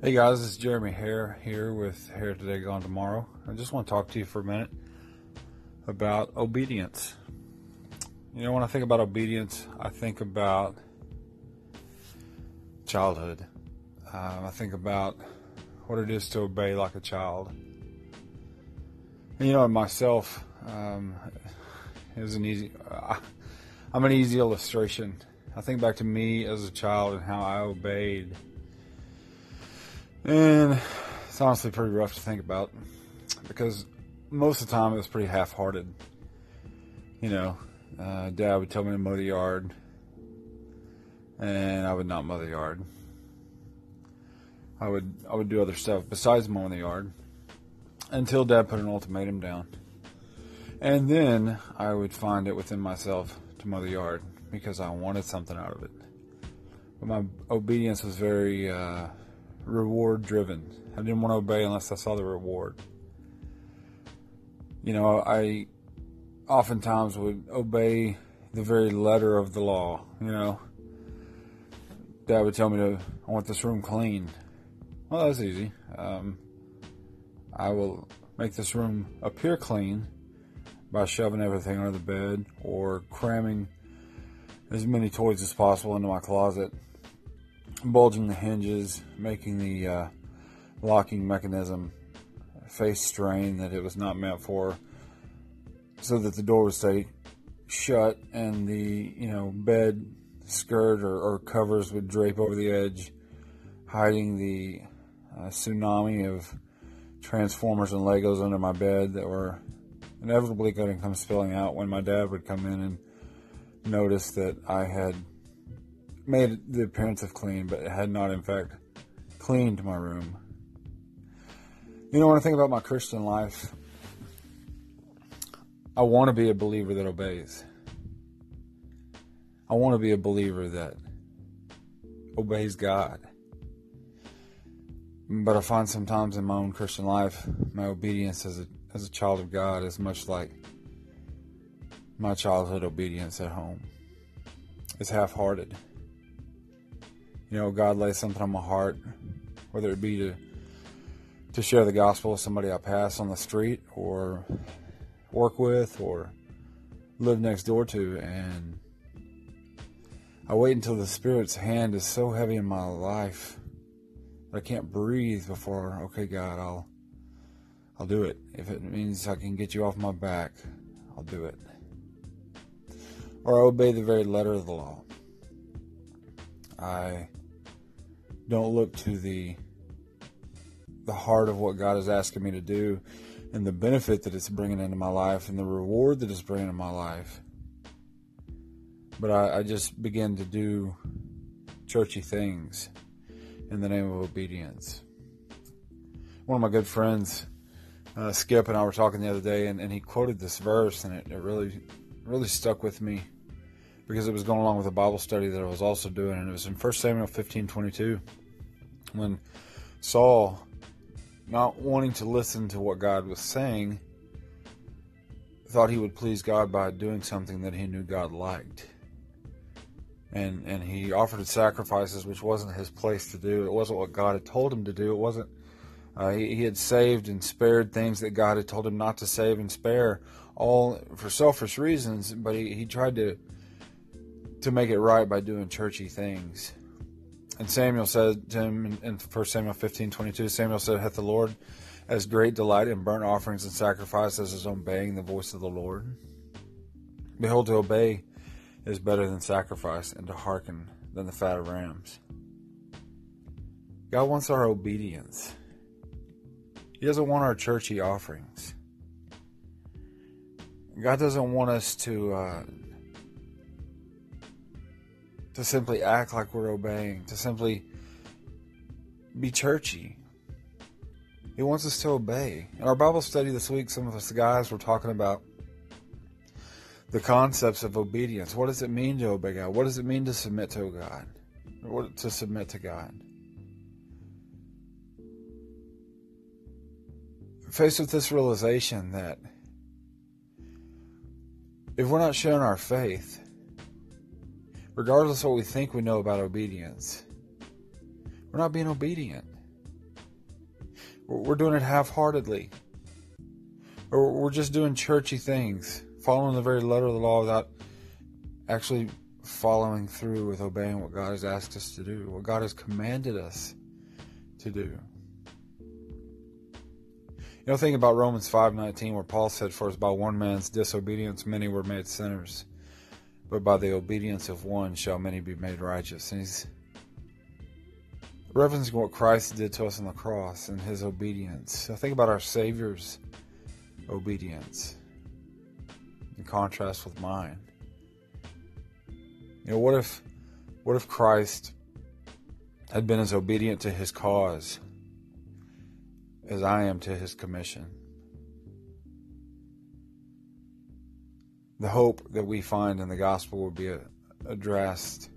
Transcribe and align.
Hey 0.00 0.12
guys, 0.12 0.44
it's 0.44 0.56
Jeremy 0.56 0.92
Hare 0.92 1.40
here 1.42 1.74
with 1.74 2.08
Hair 2.10 2.34
Today 2.34 2.60
Gone 2.60 2.80
Tomorrow. 2.80 3.26
I 3.48 3.52
just 3.54 3.72
want 3.72 3.88
to 3.88 3.90
talk 3.90 4.06
to 4.12 4.20
you 4.20 4.24
for 4.24 4.38
a 4.38 4.44
minute 4.44 4.70
about 5.88 6.36
obedience. 6.36 7.16
You 8.32 8.44
know, 8.44 8.52
when 8.52 8.62
I 8.62 8.68
think 8.68 8.84
about 8.84 9.00
obedience, 9.00 9.66
I 9.80 9.88
think 9.88 10.20
about 10.20 10.76
childhood. 12.86 13.44
Um, 14.12 14.44
I 14.44 14.50
think 14.50 14.72
about 14.72 15.16
what 15.88 15.98
it 15.98 16.12
is 16.12 16.28
to 16.28 16.42
obey 16.42 16.76
like 16.76 16.94
a 16.94 17.00
child. 17.00 17.50
And, 19.40 19.48
you 19.48 19.52
know, 19.52 19.66
myself 19.66 20.44
um, 20.64 21.16
is 22.16 22.36
an 22.36 22.44
easy. 22.44 22.70
Uh, 22.88 23.16
I'm 23.92 24.04
an 24.04 24.12
easy 24.12 24.38
illustration. 24.38 25.20
I 25.56 25.60
think 25.60 25.80
back 25.80 25.96
to 25.96 26.04
me 26.04 26.44
as 26.44 26.64
a 26.64 26.70
child 26.70 27.14
and 27.14 27.24
how 27.24 27.42
I 27.42 27.58
obeyed 27.58 28.36
and 30.28 30.78
it's 31.26 31.40
honestly 31.40 31.70
pretty 31.70 31.90
rough 31.90 32.14
to 32.14 32.20
think 32.20 32.40
about 32.40 32.70
because 33.46 33.86
most 34.30 34.60
of 34.60 34.66
the 34.66 34.72
time 34.72 34.92
it 34.92 34.96
was 34.96 35.06
pretty 35.06 35.26
half 35.26 35.52
hearted. 35.52 35.92
You 37.22 37.30
know, 37.30 37.56
uh, 37.98 38.30
dad 38.30 38.56
would 38.56 38.70
tell 38.70 38.84
me 38.84 38.92
to 38.92 38.98
mow 38.98 39.16
the 39.16 39.22
yard, 39.22 39.72
and 41.38 41.86
I 41.86 41.94
would 41.94 42.06
not 42.06 42.26
mow 42.26 42.38
the 42.38 42.50
yard. 42.50 42.82
I 44.80 44.88
would 44.88 45.14
I 45.28 45.34
would 45.34 45.48
do 45.48 45.62
other 45.62 45.74
stuff 45.74 46.04
besides 46.08 46.48
mowing 46.48 46.70
the 46.70 46.78
yard 46.78 47.10
until 48.10 48.44
dad 48.44 48.68
put 48.68 48.80
an 48.80 48.88
ultimatum 48.88 49.40
down. 49.40 49.66
And 50.80 51.08
then 51.08 51.58
I 51.76 51.92
would 51.92 52.12
find 52.12 52.46
it 52.46 52.54
within 52.54 52.80
myself 52.80 53.40
to 53.60 53.66
mow 53.68 53.80
the 53.80 53.90
yard 53.90 54.22
because 54.52 54.78
I 54.78 54.90
wanted 54.90 55.24
something 55.24 55.56
out 55.56 55.72
of 55.72 55.82
it. 55.82 55.90
But 57.00 57.08
my 57.08 57.24
obedience 57.50 58.04
was 58.04 58.14
very 58.16 58.70
uh, 58.70 59.08
reward 59.68 60.22
driven. 60.22 60.70
I 60.94 61.02
didn't 61.02 61.20
want 61.20 61.32
to 61.32 61.36
obey 61.36 61.64
unless 61.64 61.92
I 61.92 61.94
saw 61.94 62.16
the 62.16 62.24
reward. 62.24 62.76
You 64.82 64.94
know, 64.94 65.20
I 65.20 65.66
oftentimes 66.48 67.18
would 67.18 67.44
obey 67.50 68.16
the 68.54 68.62
very 68.62 68.90
letter 68.90 69.36
of 69.36 69.52
the 69.52 69.60
law. 69.60 70.04
You 70.20 70.32
know, 70.32 70.60
Dad 72.26 72.40
would 72.40 72.54
tell 72.54 72.70
me 72.70 72.78
to, 72.78 72.98
I 73.26 73.30
want 73.30 73.46
this 73.46 73.64
room 73.64 73.82
clean. 73.82 74.28
Well, 75.08 75.26
that's 75.26 75.40
easy. 75.40 75.72
Um, 75.96 76.38
I 77.54 77.70
will 77.70 78.08
make 78.36 78.54
this 78.54 78.74
room 78.74 79.06
appear 79.22 79.56
clean 79.56 80.06
by 80.90 81.04
shoving 81.04 81.42
everything 81.42 81.78
under 81.78 81.90
the 81.90 81.98
bed 81.98 82.46
or 82.62 83.04
cramming 83.10 83.68
as 84.70 84.86
many 84.86 85.10
toys 85.10 85.42
as 85.42 85.52
possible 85.52 85.96
into 85.96 86.08
my 86.08 86.20
closet 86.20 86.72
bulging 87.84 88.26
the 88.28 88.34
hinges, 88.34 89.02
making 89.16 89.58
the 89.58 89.86
uh, 89.86 90.08
locking 90.82 91.26
mechanism 91.26 91.92
face 92.68 93.00
strain 93.00 93.56
that 93.58 93.72
it 93.72 93.82
was 93.82 93.96
not 93.96 94.16
meant 94.16 94.42
for, 94.42 94.76
so 96.00 96.18
that 96.18 96.34
the 96.34 96.42
door 96.42 96.64
would 96.64 96.74
stay 96.74 97.06
shut 97.66 98.18
and 98.32 98.66
the 98.66 99.14
you 99.16 99.28
know 99.28 99.52
bed 99.54 100.04
skirt 100.44 101.02
or, 101.02 101.20
or 101.20 101.38
covers 101.38 101.92
would 101.92 102.08
drape 102.08 102.38
over 102.38 102.54
the 102.54 102.70
edge, 102.70 103.12
hiding 103.86 104.38
the 104.38 104.80
uh, 105.38 105.48
tsunami 105.48 106.26
of 106.26 106.52
transformers 107.20 107.92
and 107.92 108.02
Legos 108.02 108.42
under 108.42 108.58
my 108.58 108.72
bed 108.72 109.12
that 109.14 109.26
were 109.26 109.60
inevitably 110.22 110.72
going 110.72 110.94
to 110.94 111.02
come 111.02 111.14
spilling 111.14 111.52
out 111.52 111.74
when 111.74 111.88
my 111.88 112.00
dad 112.00 112.30
would 112.30 112.46
come 112.46 112.66
in 112.66 112.80
and 112.80 112.98
notice 113.84 114.32
that 114.32 114.56
I 114.66 114.84
had 114.84 115.14
made 116.28 116.72
the 116.72 116.82
appearance 116.82 117.22
of 117.22 117.34
clean, 117.34 117.66
but 117.66 117.80
it 117.80 117.90
had 117.90 118.10
not, 118.10 118.30
in 118.30 118.42
fact, 118.42 118.72
cleaned 119.38 119.82
my 119.82 119.96
room. 119.96 120.36
You 122.12 122.20
know, 122.20 122.28
when 122.28 122.36
I 122.36 122.40
think 122.40 122.54
about 122.54 122.70
my 122.70 122.80
Christian 122.80 123.24
life, 123.24 123.74
I 125.96 126.02
want 126.02 126.28
to 126.28 126.32
be 126.32 126.50
a 126.50 126.54
believer 126.54 126.94
that 126.94 127.06
obeys. 127.06 127.64
I 129.68 129.74
want 129.74 129.94
to 129.94 129.98
be 129.98 130.12
a 130.12 130.16
believer 130.16 130.68
that 130.68 130.94
obeys 132.36 132.76
God. 132.76 133.20
But 135.28 135.56
I 135.56 135.60
find 135.60 135.88
sometimes 135.88 136.36
in 136.36 136.44
my 136.44 136.54
own 136.54 136.72
Christian 136.72 137.04
life, 137.04 137.46
my 137.74 137.86
obedience 137.86 138.46
as 138.46 138.60
a 138.60 138.66
as 138.94 139.04
a 139.04 139.10
child 139.10 139.40
of 139.40 139.52
God 139.52 139.84
is 139.84 139.98
much 139.98 140.28
like 140.28 140.50
my 142.18 142.34
childhood 142.34 142.82
obedience 142.82 143.40
at 143.40 143.50
home. 143.50 143.80
It's 144.98 145.10
half-hearted 145.10 145.76
you 147.50 147.58
know, 147.58 147.70
God 147.70 147.96
lays 147.96 148.18
something 148.18 148.42
on 148.42 148.50
my 148.50 148.60
heart, 148.60 148.98
whether 149.70 149.90
it 149.90 150.00
be 150.00 150.18
to 150.18 150.34
to 151.54 151.62
share 151.62 151.84
the 151.84 151.92
gospel 151.92 152.32
with 152.32 152.40
somebody 152.40 152.70
I 152.70 152.78
pass 152.78 153.18
on 153.18 153.30
the 153.30 153.36
street 153.36 153.80
or 153.96 154.44
work 155.32 155.58
with 155.58 156.00
or 156.00 156.30
live 157.18 157.40
next 157.40 157.64
door 157.64 157.84
to 157.86 158.18
and 158.18 158.78
I 160.48 160.54
wait 160.54 160.76
until 160.76 160.94
the 160.94 161.06
spirit's 161.06 161.56
hand 161.56 161.94
is 161.94 162.04
so 162.04 162.30
heavy 162.30 162.56
in 162.56 162.64
my 162.64 162.84
life 162.84 163.58
that 164.52 164.58
I 164.58 164.60
can't 164.60 164.92
breathe 164.92 165.48
before 165.48 165.98
okay 166.04 166.26
God 166.26 166.60
I'll 166.60 166.86
I'll 167.98 168.06
do 168.06 168.22
it. 168.22 168.38
If 168.54 168.70
it 168.70 168.80
means 168.82 169.26
I 169.26 169.34
can 169.34 169.56
get 169.56 169.74
you 169.74 169.84
off 169.84 169.96
my 169.96 170.12
back 170.12 170.52
I'll 171.16 171.24
do 171.24 171.46
it. 171.46 171.56
Or 173.42 173.60
I 173.60 173.64
obey 173.64 173.90
the 173.90 174.04
very 174.04 174.22
letter 174.22 174.52
of 174.52 174.66
the 174.66 174.72
law. 174.72 175.02
I 176.78 177.28
don't 178.48 178.74
look 178.74 178.96
to 178.96 179.16
the 179.18 179.56
the 181.04 181.12
heart 181.12 181.48
of 181.48 181.58
what 181.58 181.76
God 181.76 181.96
is 181.96 182.08
asking 182.08 182.42
me 182.42 182.50
to 182.50 182.60
do 182.60 183.00
and 183.54 183.66
the 183.66 183.72
benefit 183.72 184.24
that 184.24 184.34
it's 184.34 184.48
bringing 184.48 184.78
into 184.78 184.96
my 184.96 185.08
life 185.08 185.48
and 185.48 185.58
the 185.58 185.64
reward 185.64 186.20
that 186.20 186.30
it's 186.30 186.42
bringing 186.42 186.68
in 186.68 186.74
my 186.74 186.90
life. 186.90 187.40
But 189.18 189.30
I, 189.30 189.58
I 189.58 189.62
just 189.62 190.00
begin 190.02 190.36
to 190.36 190.44
do 190.44 190.94
churchy 191.86 192.20
things 192.20 192.90
in 193.70 193.80
the 193.80 193.88
name 193.88 194.10
of 194.10 194.22
obedience. 194.22 195.02
One 196.44 196.56
of 196.56 196.60
my 196.62 196.68
good 196.68 196.86
friends, 196.86 197.46
uh, 198.16 198.32
Skip, 198.32 198.68
and 198.68 198.76
I 198.76 198.82
were 198.82 198.92
talking 198.92 199.20
the 199.20 199.28
other 199.28 199.40
day, 199.40 199.66
and, 199.68 199.80
and 199.80 199.90
he 199.90 200.00
quoted 200.00 200.38
this 200.38 200.58
verse, 200.58 201.04
and 201.04 201.14
it, 201.14 201.26
it 201.30 201.38
really, 201.38 201.80
really 202.24 202.48
stuck 202.48 202.82
with 202.82 203.00
me 203.00 203.22
because 204.08 204.26
it 204.26 204.32
was 204.32 204.42
going 204.42 204.60
along 204.60 204.78
with 204.78 204.86
a 204.86 204.90
Bible 204.90 205.18
study 205.18 205.48
that 205.48 205.60
I 205.60 205.66
was 205.66 205.82
also 205.82 206.08
doing, 206.08 206.38
and 206.38 206.48
it 206.48 206.52
was 206.52 206.66
in 206.66 206.74
1 206.74 206.92
Samuel 206.94 207.26
15 207.26 207.66
22. 207.66 208.20
When 209.12 209.38
Saul, 210.00 210.58
not 211.46 211.78
wanting 211.78 212.12
to 212.14 212.24
listen 212.24 212.68
to 212.68 212.80
what 212.80 212.98
God 212.98 213.26
was 213.26 213.38
saying, 213.38 214.00
thought 215.68 215.90
he 215.90 215.98
would 215.98 216.14
please 216.14 216.40
God 216.40 216.72
by 216.72 216.90
doing 216.90 217.22
something 217.22 217.60
that 217.62 217.74
he 217.74 217.86
knew 217.86 218.02
God 218.02 218.32
liked. 218.32 218.86
And, 220.32 220.64
and 220.66 220.82
he 220.82 221.12
offered 221.12 221.46
sacrifices, 221.46 222.26
which 222.26 222.42
wasn't 222.42 222.74
his 222.74 222.90
place 222.90 223.30
to 223.32 223.38
do. 223.38 223.64
It 223.64 223.72
wasn't 223.72 223.98
what 223.98 224.12
God 224.12 224.34
had 224.34 224.44
told 224.44 224.72
him 224.72 224.84
to 224.84 224.92
do. 224.92 225.12
It 225.12 225.16
wasn't 225.16 225.48
uh, 226.16 226.30
he, 226.30 226.54
he, 226.54 226.64
had 226.64 226.76
saved 226.76 227.28
and 227.28 227.42
spared 227.42 227.92
things 227.92 228.20
that 228.20 228.30
God 228.30 228.56
had 228.56 228.66
told 228.66 228.86
him 228.86 228.98
not 228.98 229.18
to 229.18 229.26
save 229.26 229.58
and 229.58 229.70
spare, 229.70 230.20
all 230.56 231.00
for 231.14 231.30
selfish 231.30 231.78
reasons. 231.78 232.34
But 232.34 232.54
he, 232.56 232.74
he 232.74 232.86
tried 232.86 233.14
to 233.16 233.38
to 234.62 234.70
make 234.70 234.90
it 234.90 234.98
right 234.98 235.28
by 235.28 235.40
doing 235.40 235.68
churchy 235.68 236.08
things. 236.08 236.72
And 237.58 237.68
Samuel 237.68 238.06
said 238.06 238.50
to 238.50 238.62
him 238.62 238.86
in, 238.86 238.98
in 239.02 239.18
1 239.18 239.44
Samuel 239.44 239.74
15 239.74 240.10
22, 240.10 240.48
Samuel 240.48 240.78
said, 240.78 241.00
Hath 241.00 241.14
the 241.14 241.22
Lord 241.22 241.54
as 242.08 242.26
great 242.26 242.54
delight 242.54 242.88
in 242.88 243.02
burnt 243.02 243.24
offerings 243.24 243.64
and 243.64 243.72
sacrifices 243.72 244.54
as 244.54 244.66
obeying 244.66 245.14
the 245.14 245.22
voice 245.22 245.54
of 245.54 245.60
the 245.60 245.68
Lord? 245.68 246.16
Behold, 247.40 247.66
to 247.66 247.74
obey 247.74 248.24
is 248.86 248.98
better 248.98 249.28
than 249.28 249.40
sacrifice, 249.40 250.12
and 250.12 250.26
to 250.26 250.32
hearken 250.32 250.88
than 251.12 251.26
the 251.26 251.32
fat 251.32 251.58
of 251.58 251.68
rams. 251.68 252.20
God 254.10 254.24
wants 254.24 254.48
our 254.48 254.64
obedience. 254.64 255.54
He 256.98 257.06
doesn't 257.06 257.28
want 257.28 257.44
our 257.44 257.54
churchy 257.54 258.00
offerings. 258.00 258.74
God 261.00 261.18
doesn't 261.18 261.52
want 261.52 261.70
us 261.70 261.94
to 261.96 262.32
uh, 262.32 262.62
to 265.58 265.64
simply 265.64 266.04
act 266.04 266.32
like 266.32 266.54
we're 266.54 266.70
obeying, 266.70 267.24
to 267.24 267.36
simply 267.36 267.82
be 269.40 269.50
churchy. 269.50 270.16
He 271.56 271.62
wants 271.62 271.84
us 271.84 272.00
to 272.02 272.10
obey. 272.10 272.68
In 272.78 272.84
our 272.84 272.94
Bible 272.94 273.20
study 273.20 273.50
this 273.50 273.68
week, 273.68 273.90
some 273.90 274.06
of 274.06 274.14
us 274.14 274.30
guys 274.30 274.70
were 274.70 274.78
talking 274.78 275.10
about 275.10 275.42
the 277.10 277.18
concepts 277.18 277.82
of 277.82 277.96
obedience. 277.96 278.54
What 278.54 278.66
does 278.66 278.82
it 278.82 278.90
mean 278.90 279.18
to 279.18 279.30
obey 279.30 279.54
God? 279.54 279.70
What 279.70 279.82
does 279.82 279.98
it 279.98 280.04
mean 280.04 280.24
to 280.26 280.32
submit 280.32 280.70
to 280.70 280.92
God? 280.92 281.26
Or 281.84 282.04
to 282.04 282.30
submit 282.30 282.68
to 282.68 282.78
God? 282.78 283.12
Faced 287.68 287.98
with 287.98 288.12
this 288.12 288.30
realization 288.30 289.10
that 289.10 289.38
if 291.96 292.06
we're 292.06 292.20
not 292.20 292.36
showing 292.36 292.62
our 292.62 292.76
faith, 292.76 293.40
regardless 294.98 295.44
of 295.44 295.50
what 295.50 295.56
we 295.56 295.62
think 295.62 295.94
we 295.94 296.02
know 296.02 296.18
about 296.18 296.40
obedience, 296.40 297.22
we're 298.50 298.58
not 298.58 298.72
being 298.72 298.88
obedient. 298.88 299.44
We're 301.28 301.54
doing 301.54 301.74
it 301.74 301.82
half 301.82 302.08
heartedly. 302.08 302.70
Or 304.10 304.32
we're 304.32 304.50
just 304.50 304.72
doing 304.72 304.96
churchy 304.96 305.38
things, 305.38 306.02
following 306.24 306.56
the 306.56 306.62
very 306.62 306.80
letter 306.80 307.06
of 307.06 307.12
the 307.12 307.20
law 307.20 307.42
without 307.42 307.68
actually 308.68 309.08
following 309.44 310.08
through 310.08 310.46
with 310.46 310.60
obeying 310.60 311.00
what 311.00 311.12
God 311.12 311.30
has 311.30 311.44
asked 311.44 311.76
us 311.76 311.94
to 311.94 312.02
do, 312.02 312.28
what 312.28 312.42
God 312.42 312.62
has 312.62 312.72
commanded 312.72 313.36
us 313.36 313.76
to 314.58 314.70
do. 314.70 314.98
You 315.78 317.66
know, 317.66 317.76
think 317.76 317.94
about 317.94 318.16
Romans 318.16 318.48
5:19 318.48 319.14
where 319.14 319.22
Paul 319.22 319.48
said, 319.48 319.72
"For 319.72 319.88
as 319.88 319.96
by 319.96 320.10
one 320.10 320.36
man's 320.36 320.68
disobedience 320.68 321.46
many 321.46 321.68
were 321.68 321.84
made 321.84 322.08
sinners, 322.08 322.64
but 323.50 323.64
by 323.64 323.76
the 323.76 323.92
obedience 323.92 324.48
of 324.48 324.64
one 324.64 324.94
shall 324.94 325.18
many 325.18 325.40
be 325.40 325.54
made 325.54 325.80
righteous." 325.80 326.32
And 326.32 326.40
he's 326.40 326.66
referencing 328.52 328.92
what 328.92 329.12
Christ 329.12 329.56
did 329.56 329.72
to 329.74 329.86
us 329.86 329.98
on 329.98 330.06
the 330.06 330.12
cross 330.12 330.68
and 330.68 330.80
his 330.80 331.02
obedience. 331.02 331.76
So 331.76 331.94
think 331.96 332.12
about 332.12 332.28
our 332.28 332.40
Savior's 332.40 333.18
obedience 334.08 334.96
in 336.36 336.44
contrast 336.44 337.04
with 337.04 337.20
mine. 337.20 337.58
You 339.64 339.72
know, 339.72 339.78
what 339.78 339.94
if 339.94 340.22
what 340.84 340.96
if 340.96 341.06
Christ 341.06 341.72
had 342.90 343.06
been 343.06 343.20
as 343.20 343.34
obedient 343.34 343.82
to 343.82 343.90
his 343.90 344.10
cause 344.10 344.80
as 346.48 346.62
I 346.62 346.84
am 346.84 346.98
to 347.00 347.14
his 347.14 347.34
commission? 347.34 347.97
The 351.80 351.88
hope 351.88 352.32
that 352.32 352.44
we 352.44 352.60
find 352.60 353.00
in 353.00 353.08
the 353.08 353.16
gospel 353.16 353.64
would 353.64 353.74
be 353.74 353.94
addressed 354.46 355.30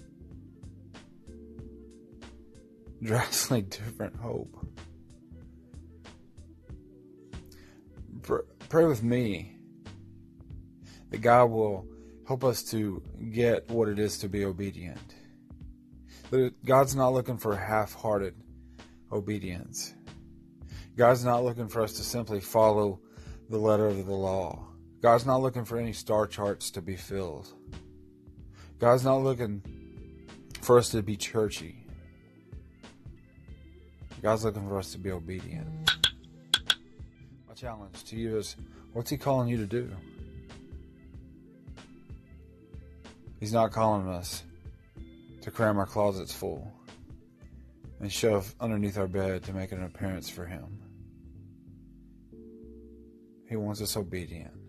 drastically 3.01 3.61
different 3.69 4.15
hope. 4.15 4.57
Pray 8.69 8.85
with 8.85 9.03
me 9.03 9.57
that 11.09 11.17
God 11.17 11.45
will 11.45 11.85
help 12.25 12.43
us 12.45 12.63
to 12.71 13.03
get 13.31 13.69
what 13.69 13.89
it 13.89 13.99
is 13.99 14.17
to 14.19 14.29
be 14.29 14.45
obedient. 14.45 15.15
That 16.29 16.53
God's 16.63 16.95
not 16.95 17.09
looking 17.09 17.37
for 17.37 17.55
half 17.55 17.93
hearted 17.93 18.35
obedience. 19.11 19.93
God's 20.95 21.25
not 21.25 21.43
looking 21.43 21.67
for 21.67 21.81
us 21.81 21.93
to 21.93 22.03
simply 22.03 22.39
follow 22.39 23.01
the 23.49 23.57
letter 23.57 23.87
of 23.87 24.05
the 24.05 24.13
law. 24.13 24.70
God's 25.01 25.25
not 25.25 25.41
looking 25.41 25.65
for 25.65 25.77
any 25.77 25.93
star 25.93 26.27
charts 26.27 26.69
to 26.71 26.81
be 26.81 26.95
filled. 26.95 27.47
God's 28.77 29.03
not 29.03 29.17
looking 29.17 29.63
for 30.61 30.77
us 30.77 30.89
to 30.89 31.01
be 31.01 31.17
churchy. 31.17 31.87
God's 34.21 34.45
looking 34.45 34.67
for 34.67 34.77
us 34.77 34.91
to 34.91 34.99
be 34.99 35.11
obedient. 35.11 35.67
My 37.47 37.55
challenge 37.55 38.03
to 38.05 38.15
you 38.15 38.37
is 38.37 38.55
what's 38.93 39.09
He 39.09 39.17
calling 39.17 39.49
you 39.49 39.57
to 39.57 39.65
do? 39.65 39.89
He's 43.39 43.53
not 43.53 43.71
calling 43.71 44.07
us 44.07 44.43
to 45.41 45.49
cram 45.49 45.79
our 45.79 45.87
closets 45.87 46.31
full 46.31 46.71
and 47.99 48.11
shove 48.11 48.53
underneath 48.59 48.99
our 48.99 49.07
bed 49.07 49.43
to 49.45 49.53
make 49.53 49.71
an 49.71 49.83
appearance 49.83 50.29
for 50.29 50.45
Him. 50.45 50.79
He 53.49 53.55
wants 53.55 53.81
us 53.81 53.97
obedient. 53.97 54.60